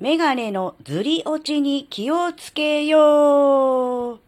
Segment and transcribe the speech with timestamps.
[0.00, 4.20] メガネのずり落ちに気をつけよう。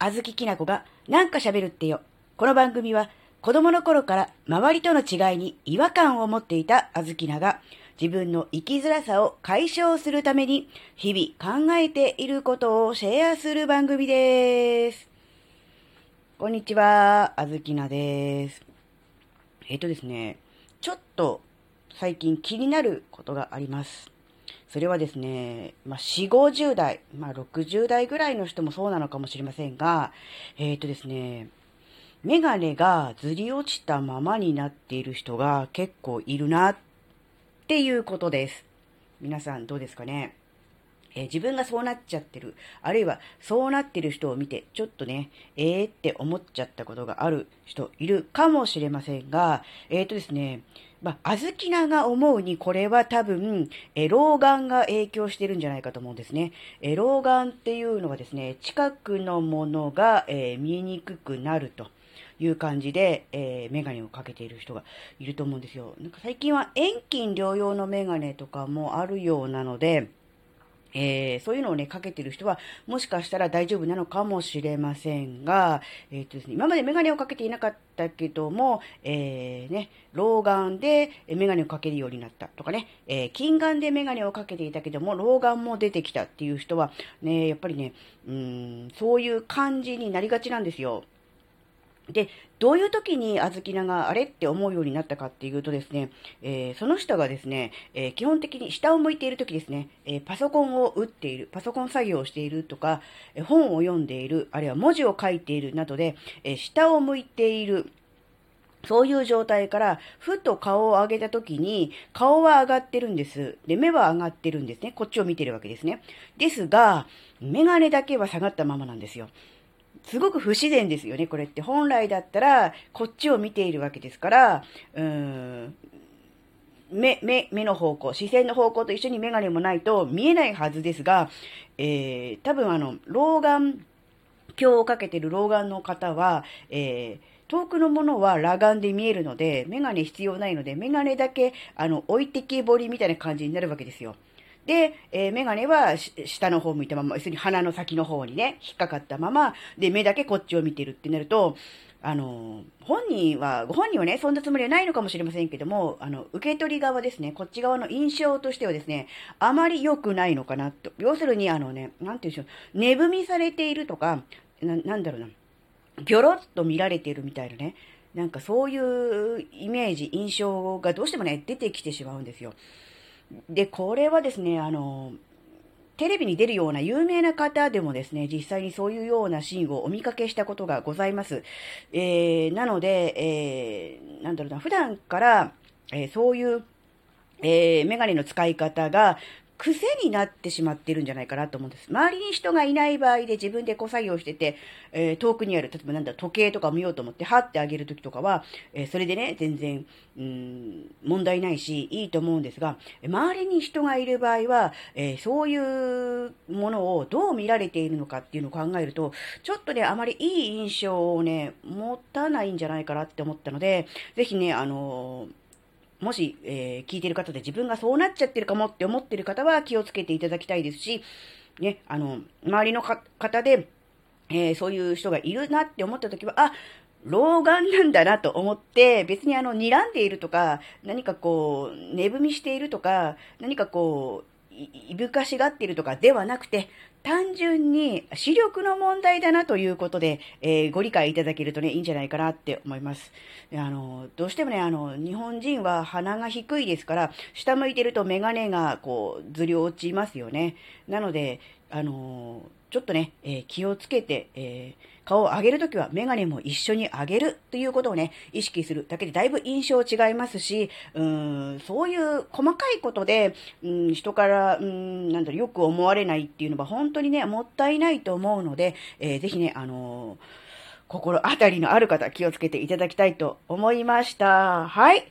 [0.00, 2.00] あずききなこがなんか喋るってよ。
[2.36, 7.60] この番組は子供の頃から周りとの違いに違和感を持っていたあずきなが
[8.00, 15.08] 自分の生きづらさを解消するために日々考えていることをシェアする番組です。
[16.38, 18.62] こんにちは、あずきなです。
[19.68, 20.38] えっ、ー、とですね、
[20.80, 21.40] ちょっと
[21.94, 24.10] 最近気になることがあります。
[24.68, 30.12] それはですね、まあ、4、50代、まあ、60代ぐらいの人もそうなのかもしれませんが、
[30.58, 31.48] えっ、ー、とですね、
[32.22, 36.76] メガネがずり落ちたままになっている人が結構いるなっ
[37.66, 38.64] ていうことです。
[39.20, 40.37] 皆さんどうですかね？
[41.18, 50.60] えー、自分がそうなっちゃってる、あるいはそうなってる人を見て、ちょっとね、えーって思っちゃったことがある人いるかもしれませんが、えっ、ー、とですね、
[51.02, 56.52] まあ、あずきなが思うに、これは多分、え老眼が影響してるんじゃないかと思うんですね。
[56.80, 61.88] え老眼っていうのはですね、近くのものが、え見えにくくなると。
[62.40, 64.84] いう感じで、えー、メガネをかけている人が
[65.18, 65.94] いると思うんですよ。
[66.00, 70.08] なんか最近は遠近療養のメガネとかもあるようなので、
[70.94, 86.90] えー、そういうのをね、かけてる人は、もしかしたら大丈夫なのかもしれませんが、えっ、ー、とですね、今までメガネをかけていなかったけども、えー、ね、老眼でメガネをかけるようになったとかね、えー、近眼でメガネをかけていたけども、老眼も出てきたっていう人は、
[87.22, 87.92] ね、やっぱりね、
[88.26, 91.04] うん、そういう感じになりがちなんですよ。
[92.10, 92.28] で、
[92.58, 96.10] どういう時にあずきながあれって思うようになったかっていうとですね、
[96.42, 103.00] えー、その人がですね、えー、基本的に下を向いている時ですね、えー、パソコンを打っている、パソコン作業をしているとか、
[103.34, 107.90] え本を読んでいる、あるいは文字を書いているなどで、え下を向いている、
[108.86, 113.58] そういう状態から、ふと顔を上げた時に、顔は上がってるんです。
[113.66, 114.92] で、目は上がってるんですね。
[114.94, 116.02] こっちを見てるわけですね。
[116.36, 117.06] ですが、
[117.40, 119.28] メガネだけは下がったままなんですよ。
[120.04, 121.62] すごく不自然ですよね、これって。
[121.62, 124.64] 本来だったら、こっちを見ているわけですから、
[124.94, 125.74] うーん、
[126.90, 131.30] 目、目、目の方向、視線の方向と一緒にメガネもないと見えないはずですが、
[131.76, 133.84] えー、多分あの、老眼
[134.56, 144.16] 鏡をかけてる老眼の方は、えー遠くのものは裸眼で見えるので、メガネ必要ないので、メガネだけ、あの、置いてきぼりみたいな感じになるわけですよ。
[144.68, 151.56] で、えー、メガネは下の方向いたまま、要するに鼻の先の方にね、引っかかったまま、で、目だけこっちを見てるってなると、
[152.02, 159.08] あの、本人は、ご本人はね、そんなつもりはないのかもしれませんけども、あの、受け取り側ですね、こっち側の印象としてはですね、
[159.38, 160.92] あまり良くないのかなと。
[160.98, 164.22] 要するに、あのね、なんて言うんでしょう、寝踏みされているとか、
[164.60, 165.28] な、なんだろうな、
[166.04, 167.74] ギョロッと見られているみたいなね、
[168.14, 172.52] なんかそういうイメージ、印象がどうしてもね、出てきてしまうんですよ。
[173.48, 175.12] で、これはですね、あの、
[175.96, 181.42] テレビに出るような有名な方でもですね、実際にそういうようなシーンをお見かけしたことがございます。
[181.92, 185.52] えー、なので、えー、なんだろうな、普段から、
[185.92, 186.62] えー、そういう、
[187.42, 189.18] えー、メガネの使い方が
[189.58, 191.88] 癖になってしまってるんじゃないかなと思うんです。
[191.90, 194.56] 周りに人がいない場合で自分でこう作業してて、
[194.92, 199.84] えー、遠くにある、例えばなんだ時計とかを見ようと思って、はってあげるときとかは、えー、それでね、全然、
[200.16, 215.47] うん、問題ないし、いいと思うんですが、周りに人がいる場合は、えー、そういうものをどう見られているのかっていうのを考えると、ちょっとね、あまりいい印象をね、持たないんじゃないかなって思ったので、ぜひね、あのー
[216.00, 221.02] もし、えー、聞いてる方で自分がそうなっちゃってるかもって思ってる方は気をつけていただきたいですし、
[221.60, 223.68] ね、あの、周りの方で、
[224.28, 226.52] えー、そういう人がいるなって思った時は、あ、
[227.04, 234.27] 老眼なんだなと思って、別にあの、睨んでいるとか、何かこう、寝踏みしているとか、何かこう、
[234.58, 236.68] いぶかしがっているとかではなくて、
[237.02, 243.12] 単純に視力の問題だなということで、えー、ご理解いただけるとね、いいんじゃないかなって思います。
[243.54, 250.56] あの、どうしてもね、あの、日本人は鼻が低いですから、下向いてるとメガネがこう、ずり落ちますよね。
[250.88, 251.40] なので、
[251.70, 263.34] あのちょっとね、えー、気をつけて、えー、顔を上げるときはメガネも一緒に上げるということをね、意識するだけでだいぶ印象違いますし、うん、そういう細かいことで、
[263.64, 270.18] うん、人から、うん、なんだろう、よく思われないっていうのは本当にね、もったいないと思うので、えー、ぜひね、あのー、
[270.88, 274.68] 心当たりのある方、気をつけていただきたいと思いました。
[274.68, 275.10] はい。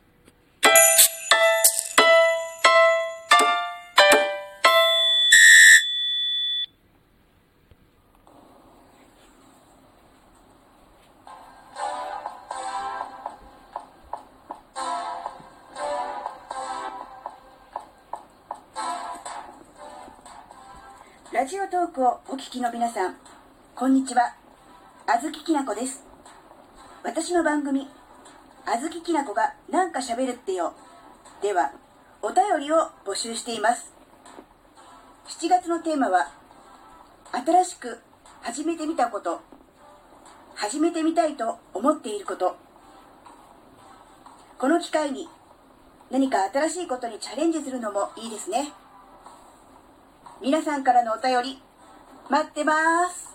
[21.41, 23.15] ラジオトークをお聞きの皆さん、
[23.75, 24.35] こんにちは。
[25.07, 26.03] あずききなこです。
[27.03, 27.87] 私の番組、
[28.67, 30.75] あずききなこがなんか喋るってよ。
[31.41, 31.71] では、
[32.21, 33.91] お便りを募集しています。
[35.29, 36.31] 7月のテーマは、
[37.31, 37.97] 新しく
[38.41, 39.41] 始めてみたこと、
[40.53, 42.55] 始めてみたいと思っていること。
[44.59, 45.27] この機会に
[46.11, 48.71] 何か新しいことにチャレンジするのもいいですね。
[50.43, 51.61] 皆さんからのお便り、
[52.27, 52.73] 待ってま
[53.07, 53.30] す。